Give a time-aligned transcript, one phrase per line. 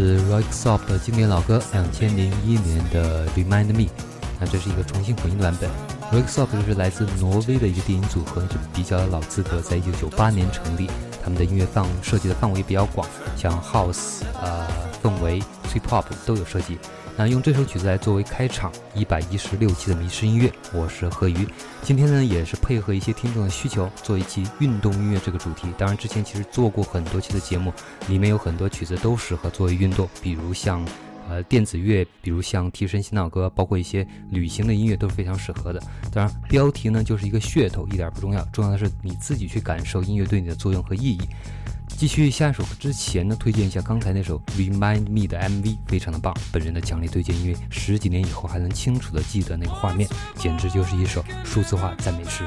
[0.00, 3.90] 自 Rock s o p 的经典老歌，两千零一年的 Remind Me，
[4.40, 5.70] 那这是一个重新混音的版本。
[6.10, 10.88] Rock s o p 就是来自挪威的一个电音组合，是比较老资格，在一九九八年成立。
[11.22, 13.06] 他们的音乐范设计的范围比较广，
[13.36, 14.66] 像 House、呃
[15.02, 15.38] 氛围、
[15.70, 16.78] Hip Hop 都有设计。
[17.20, 21.46] 那用这首曲子来作为开场，一百一十六期的迷失音乐，我是何宇。
[21.82, 25.68] 今天呢，也是配合一些听众的需求，做一期运动音乐这个主题。
[25.76, 27.74] 当然，之前其实做过很多期的节目，
[28.08, 30.82] 里面有很多曲子都适合作为运动，比如像
[31.28, 35.82] 呃电子乐，比如像提神醒脑歌，包括一些旅行的音乐都是非常适合的。
[36.10, 41.20] 当然，标题呢就是一个噱头，一点不重要，重要的是你自己去感受音乐对你的作用和意义。
[42.00, 46.34] 继续下一首歌之前呢，推荐一下刚才那首《Remind Me》的 MV，非常的棒。
[46.50, 52.42] 本人的强烈推荐，因为十几年以后还能清楚的记得那个画面，简直就是一首数字化赞美诗。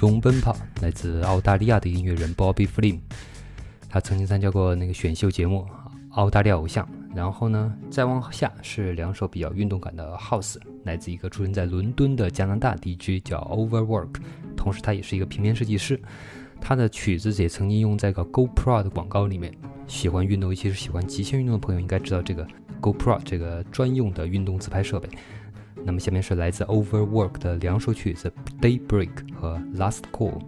[0.00, 0.52] 中奔跑》
[0.82, 3.00] 来自澳大利亚的音乐人 Bobby Flynn，
[3.86, 5.58] 他曾经参加过那个选秀节目
[6.12, 6.86] 《澳大利亚偶像》。
[7.14, 14.14] 然后呢，再往下是两首比较运动感的 House，来自一个出生在伦敦的加拿大 DJ 叫 Overwork，
[14.56, 16.00] 同时他也是一个平面设计师。
[16.62, 19.52] 他的曲子也曾经用在个 GoPro 的广告里面。
[19.86, 22.46] 喜欢运动，尤其是喜欢极限运动的朋友，应该知道这个
[22.80, 25.10] GoPro 这个专用的运动自拍设备。
[25.84, 30.40] 那么下面是来自 Overwork 的两首曲子，Daybreak 和 Last Call。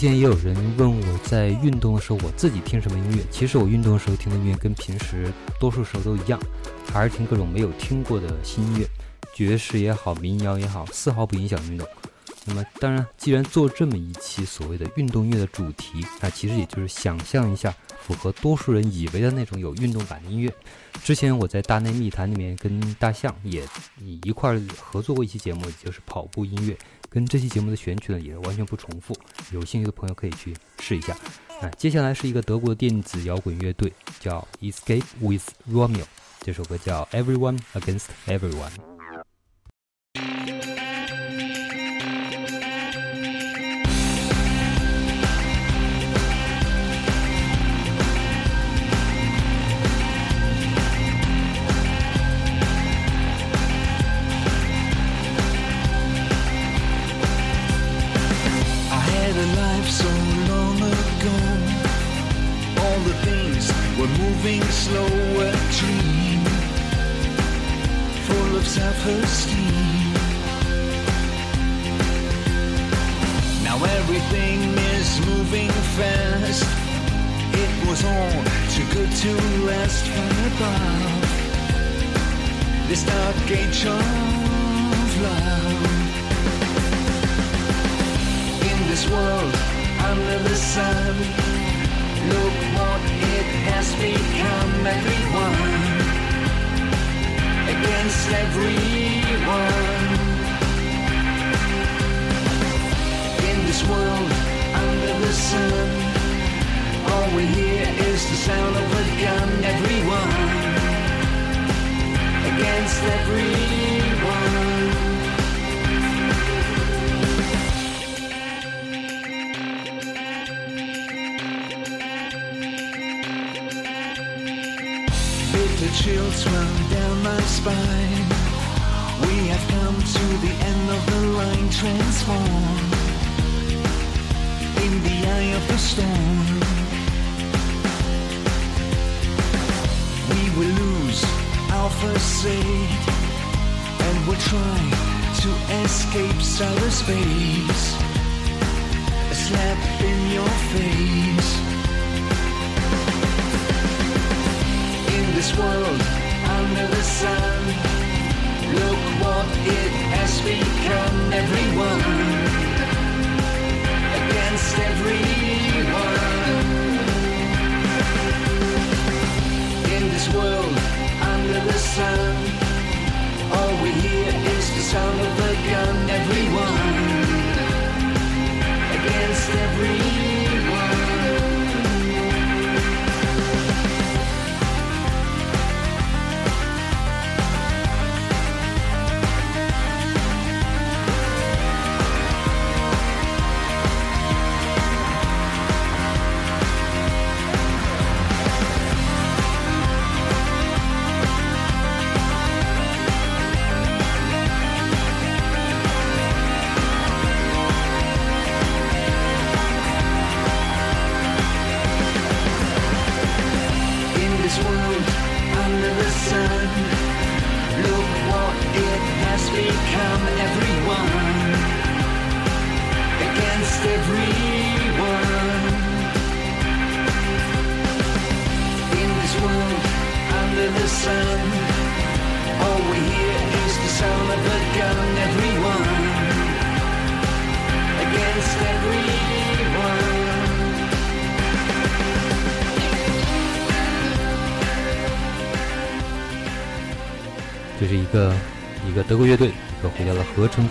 [0.00, 6.40] 之前也有人问我在运动的时候我自己听什么音乐，其实我运动的时候听的音乐跟平时多数时候都一样，
[6.90, 8.88] 还是听各种没有听过的新音乐，
[9.34, 11.86] 爵士也好，民谣也好，丝毫不影响运动。
[12.46, 20.52] 那么，当然，既然做这么一期所谓的运动乐的主题，那其实也就是想象一下符合多数人以为的那种有运动感的音乐。
[21.02, 23.62] 之前我在大内密谈里面跟大象也
[24.22, 26.76] 一块合作过一期节目，就是跑步音乐，
[27.08, 29.16] 跟这期节目的选曲呢也是完全不重复。
[29.52, 31.16] 有兴趣的朋友可以去试一下。
[31.62, 36.04] 那接下来是一个德国电子摇滚乐队，叫 Escape with Romeo，
[36.40, 38.89] 这首歌叫 Everyone Against Everyone。
[80.60, 81.22] Above.
[82.88, 85.82] This dark age of love.
[88.70, 89.54] In this world,
[90.08, 91.16] under the sun,
[92.32, 93.00] look what
[93.36, 94.86] it has become.
[94.98, 95.70] Everyone
[97.74, 100.08] against everyone.
[103.50, 104.30] In this world,
[104.82, 106.09] under the sun,
[107.12, 109.48] all we hear is the sound of a gun.
[109.64, 110.32] Everyone
[112.50, 114.56] against everyone.
[125.52, 128.26] Bitter chills run down my spine.
[129.24, 132.94] We have come to the end of the line, transformed
[134.84, 136.79] in the eye of the storm.
[142.00, 142.90] Sight,
[144.00, 144.80] and we'll try
[145.42, 145.50] to
[145.84, 147.84] escape cyberspace.
[149.30, 151.50] A slap in your face.
[155.14, 156.00] In this world
[156.58, 157.62] under the sun.
[158.78, 161.32] Look what it has become.
[161.32, 162.02] Everyone
[164.20, 165.40] against everyone.
[169.92, 170.99] In this world
[171.52, 172.36] under the sun,
[173.52, 176.10] all we hear is the sound of a gun.
[176.10, 176.76] Everyone
[178.94, 180.19] against everyone.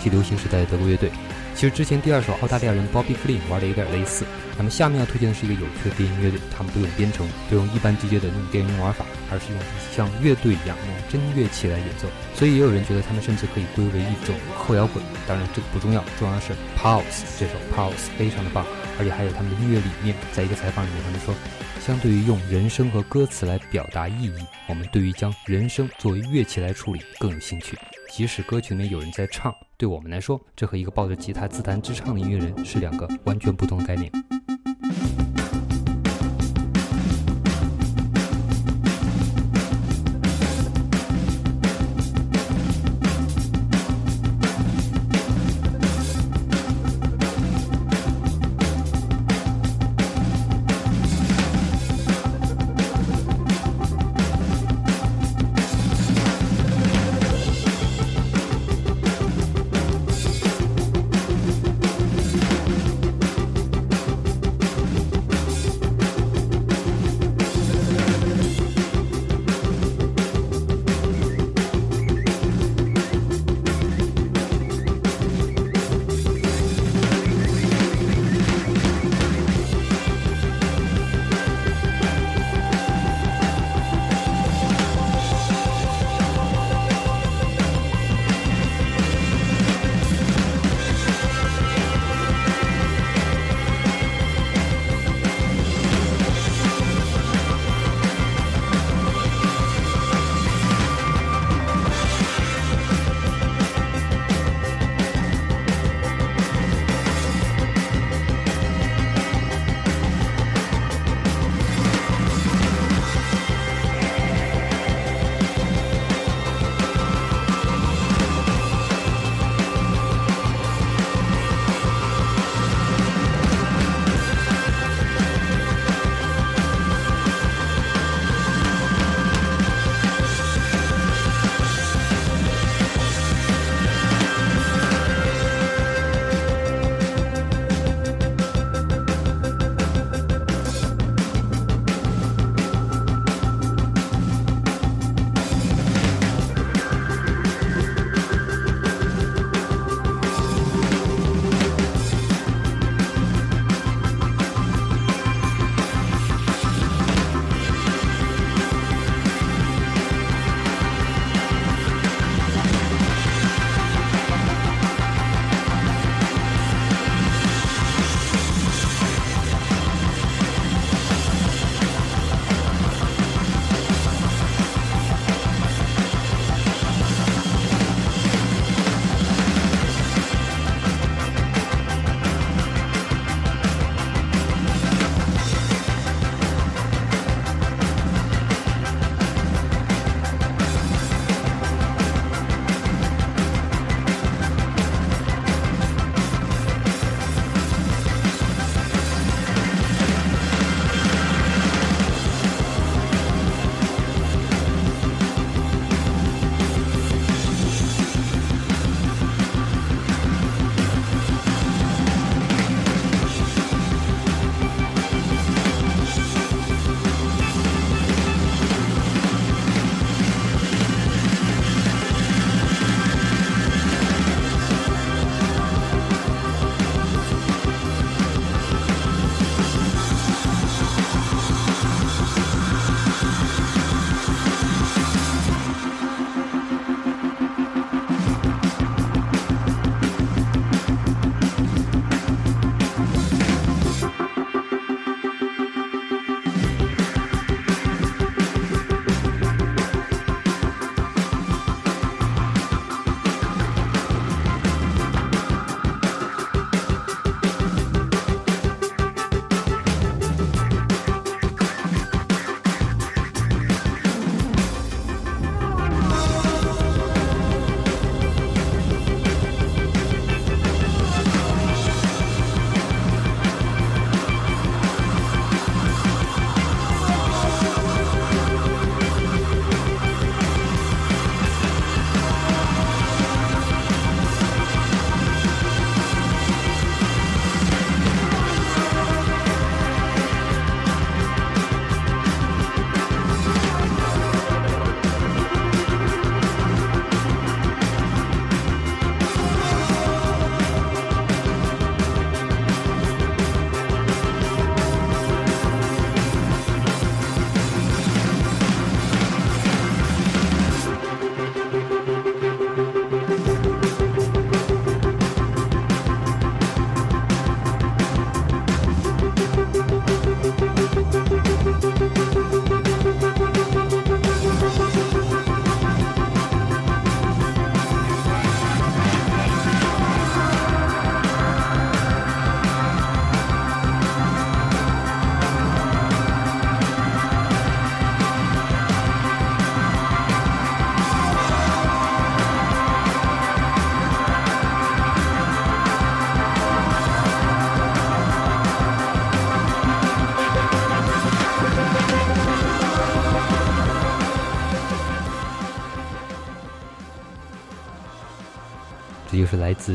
[0.00, 1.10] 成器流行时代的德国乐队。
[1.54, 4.24] 其实之前第二首澳大利亚人 Bobby Flynn 玩的有点类似。
[4.56, 9.60] 那么下面要推荐的是一个有趣的电音乐队，他们不用编程，不用一般 DJ 的那种电音玩法，而是用
[9.94, 12.08] 像乐队一样用真乐器来演奏。
[12.34, 15.02] 所以也有人觉得他们甚至可以归为一种后摇滚。
[15.26, 18.64] 当然这个不重要，重要的是 Pulse 这首 Pulse 非常的棒，
[18.98, 20.14] 而且还有他们的音乐理念。
[20.32, 21.34] 在一个采访里面，他们说。
[21.80, 24.32] 相对于用人声和歌词来表达意义，
[24.68, 27.76] 我们对于将人声作为乐器来处理更有兴趣。
[28.10, 34.10] 即使歌曲里面有人在唱，对我们来说，这和一个抱着吉他自弹自唱的音乐人是两个完全不同的概念。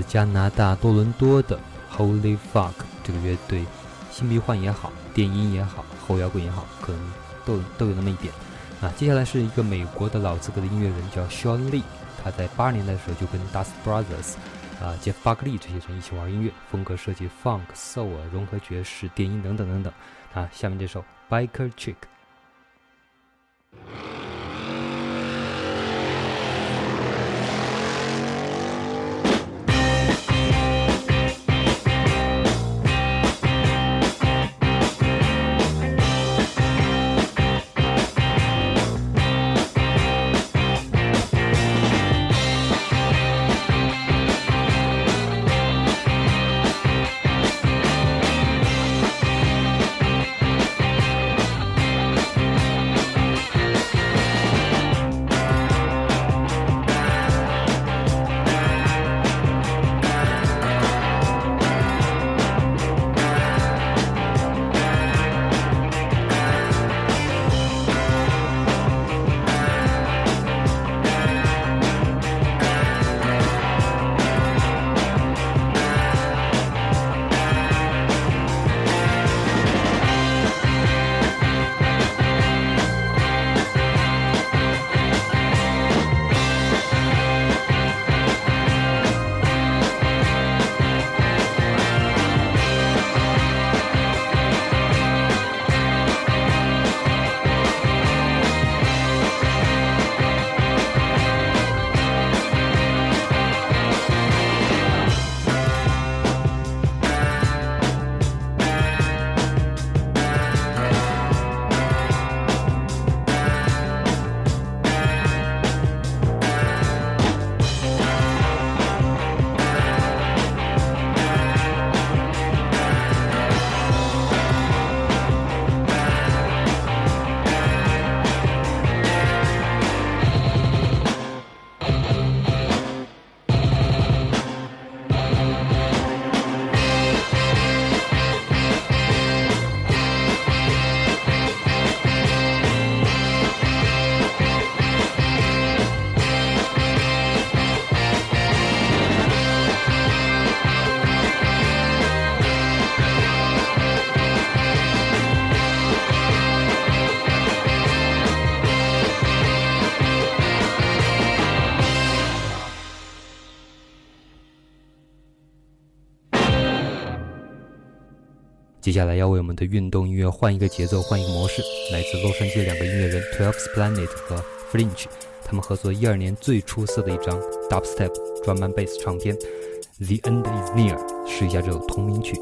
[0.04, 1.60] 加拿大多伦多的
[1.92, 3.66] Holy Fuck 这个乐队，
[4.12, 7.12] 新迷幻也好，电音也好，后摇滚也好，可能
[7.46, 8.34] 都都有那么一点。
[8.82, 11.84] 啊，接下来是一个美国的老资格的音乐人叫 Sean Lee，
[12.24, 14.36] 他在八十年代的时候就跟 Dust Brothers、
[14.84, 19.94] 啊 Jeff Buckley 这些人一起玩音乐，风格设计 Funk、Soul 融合爵士、电音等等等等。
[20.34, 21.96] 啊，下面这首 Biker Chick。
[168.96, 171.62] 接下来要为我们的运动音乐换一个节奏，换一个模式。
[171.92, 175.04] 来自洛杉矶的两个音乐人 Twelve's Planet 和 Fringe，
[175.44, 177.38] 他们合作一二年最出色的一张
[177.70, 178.14] Dubstep
[178.46, 179.36] 专门 Bass 唱片
[179.98, 180.96] 《The End Is Near》，
[181.28, 182.38] 试一下这首同名曲。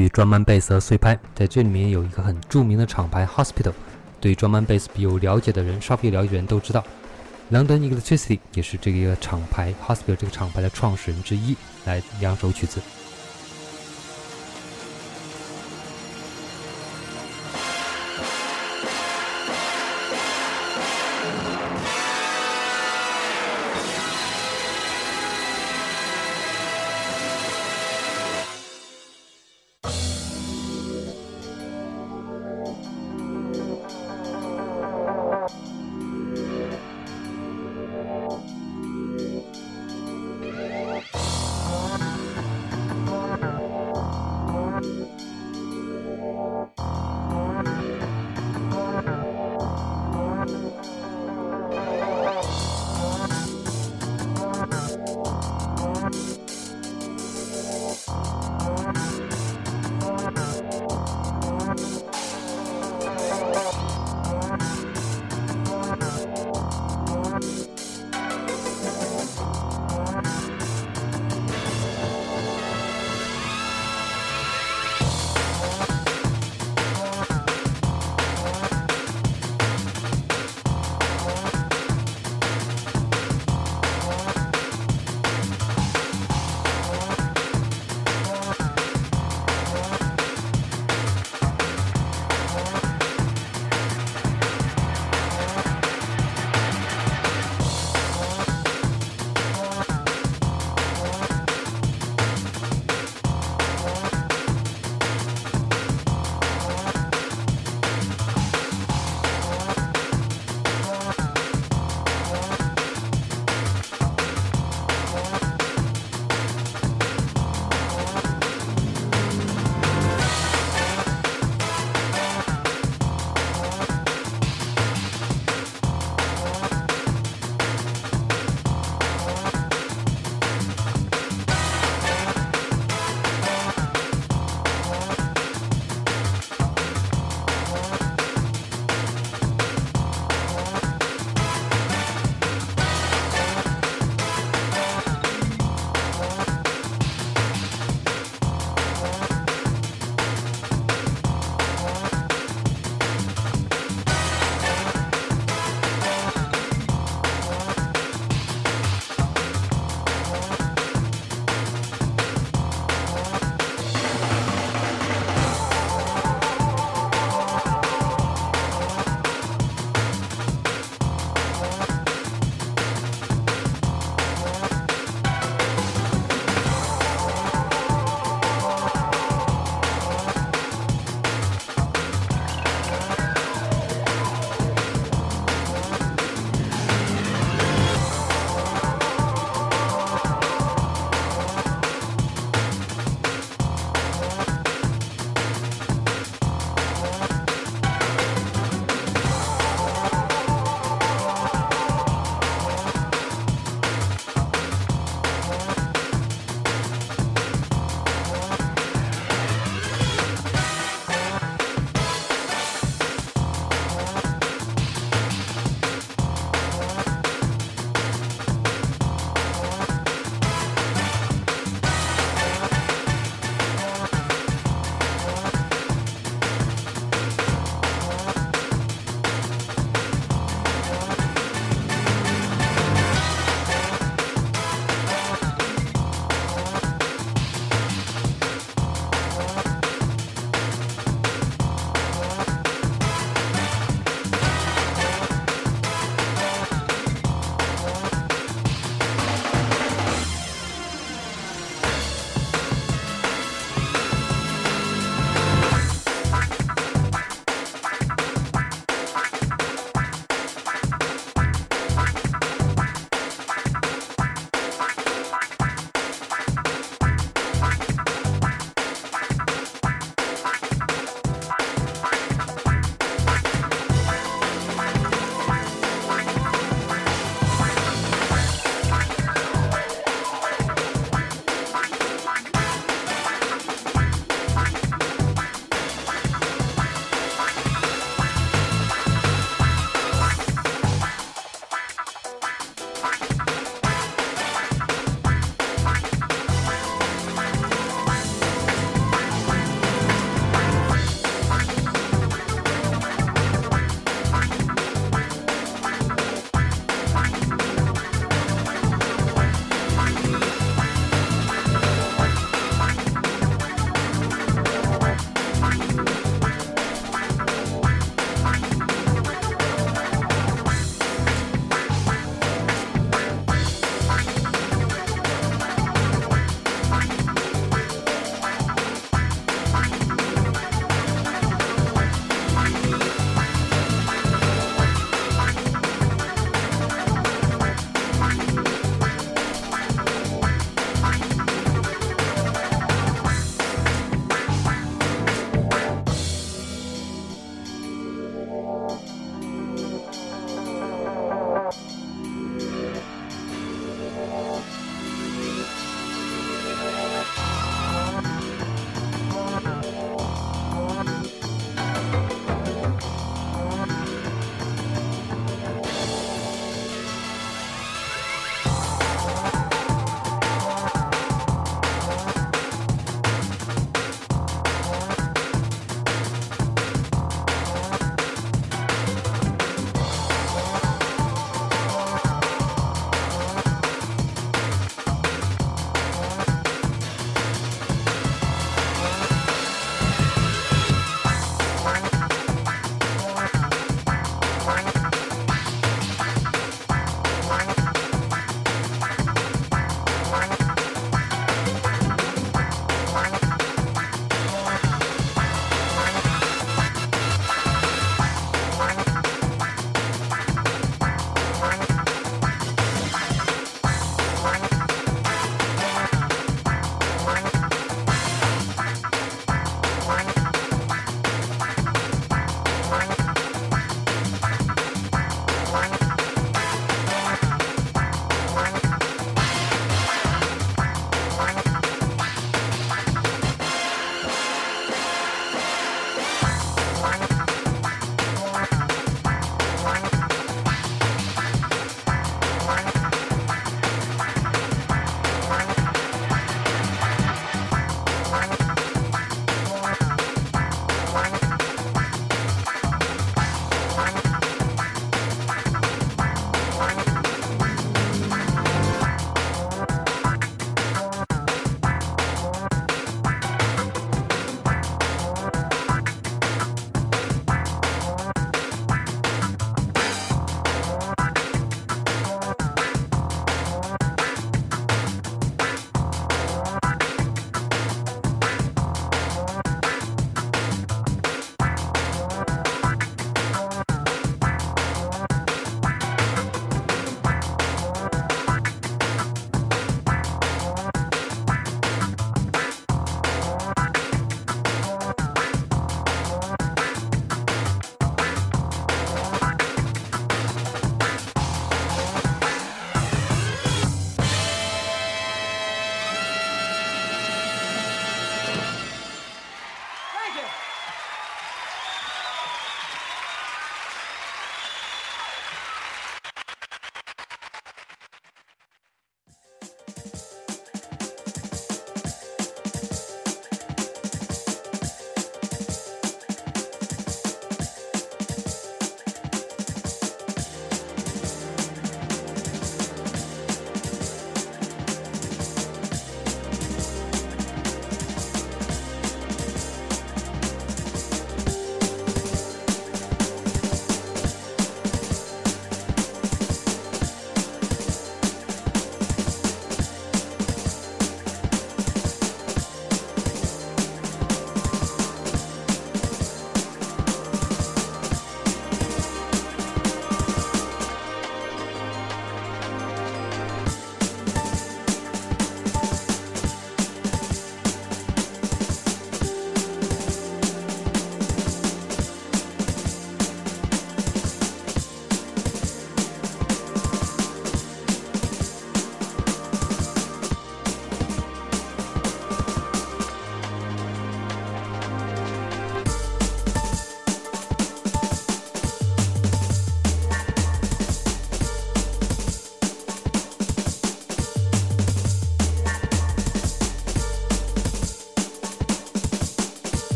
[0.00, 3.72] 与 drum and bass 和碎拍，在这里面有一个很著名的厂牌 Hospital，
[4.20, 6.82] 对 drum and bass 有了解的人，稍微了解的人都知道
[7.52, 12.80] ，London Electricity 也是这个厂牌 Hospital 这个厂牌的创始人之一，来两首曲子。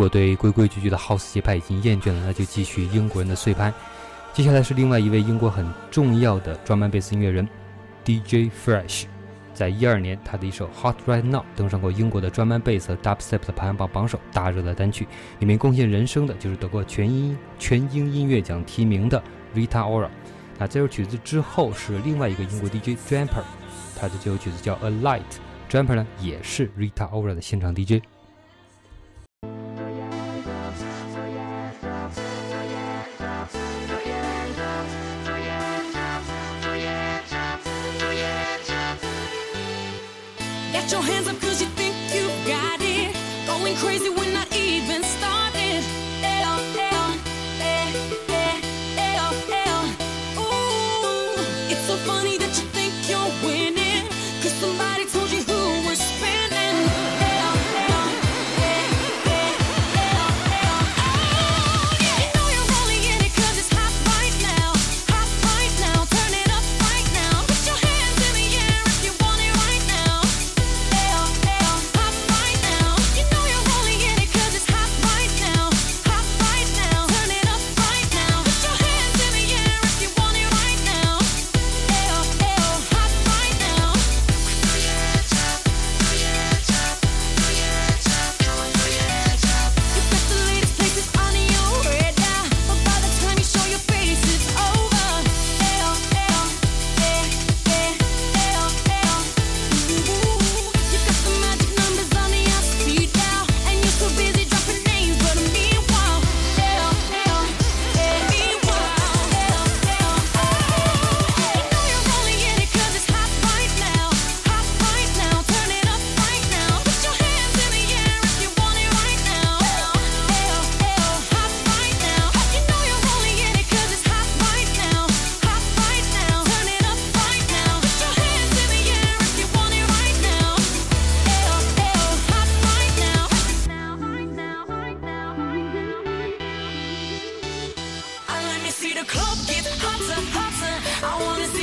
[0.00, 3.70] 果对规规矩矩的 House 节拍已经厌倦了，那就继续英国人的碎拍。
[4.32, 7.46] 接下来是另外一位英国很重要的专门贝斯音乐人
[8.02, 9.04] DJ Fresh。
[9.52, 15.06] 在一二年，他的一首《Hot Right Now》登上过英国的专门贝斯和 Dubstep 的排行榜榜首，大热的单曲。
[15.38, 19.22] 里面贡献人声的就是得过全英全英音乐奖提名的
[19.54, 20.08] Rita Ora。
[20.56, 23.44] 那这首曲子之后是另外一个英国 DJ Dramper，
[23.98, 25.20] 他的这首曲子叫《A Light》
[25.70, 28.02] ，Dramper 呢也是 Rita Ora 的现场 DJ。
[139.00, 141.59] the club gets hotter, hotter, I wanna see.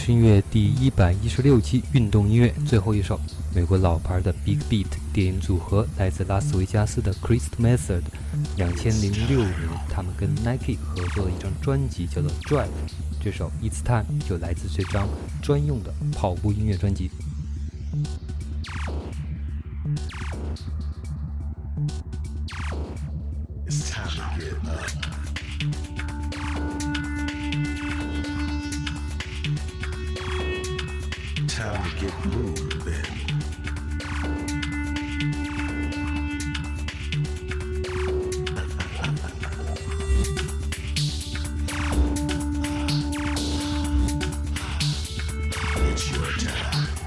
[0.00, 3.20] 迷失音乐》第一百一十六期运动音乐最后一首，
[3.54, 8.00] 美国老牌的 Big Beat 电音组合来自拉斯维加斯的 Chris Method，
[8.56, 9.54] 两千零六年
[9.90, 12.68] 他们跟 Nike 合作了一张专辑，叫做 Drive。
[13.22, 15.06] 这首 It's Time 就来自这张
[15.42, 17.10] 专用的跑步音乐专辑。
[46.02, 46.99] It's your time.